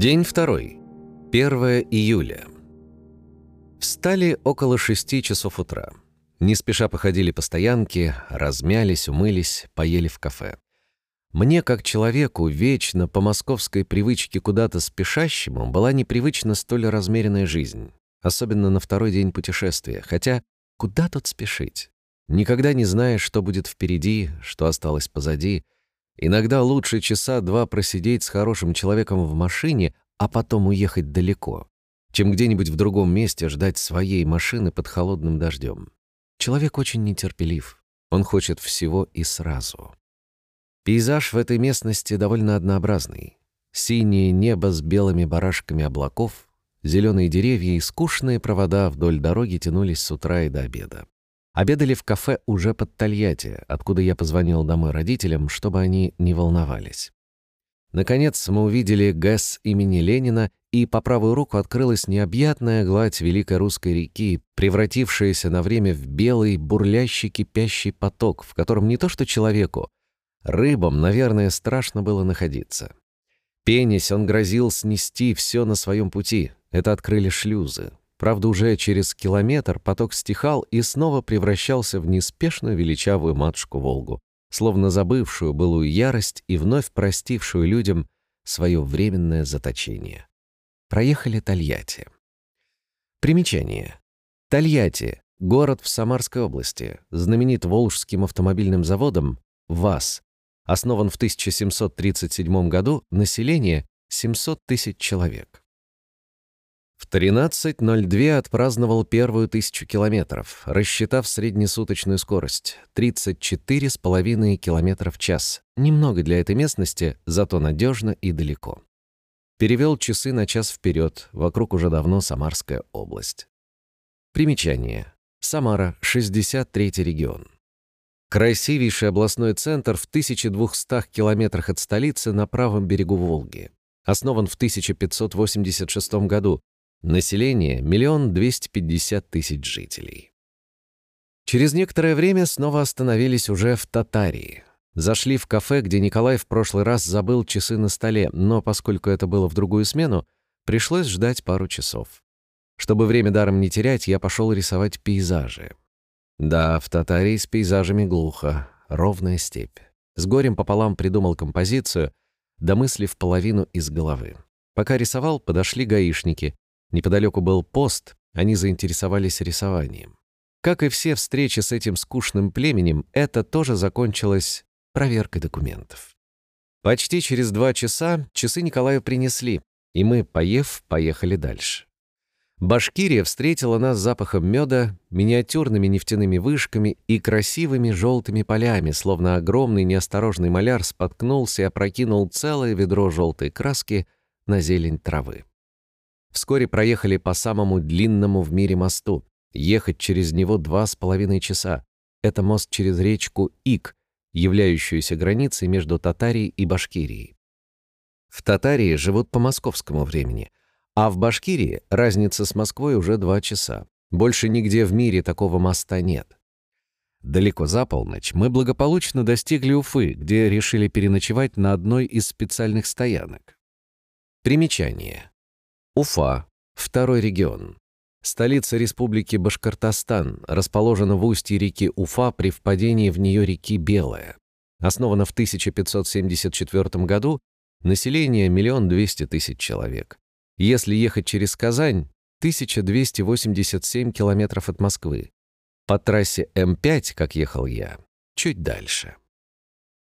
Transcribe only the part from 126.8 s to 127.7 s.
регион.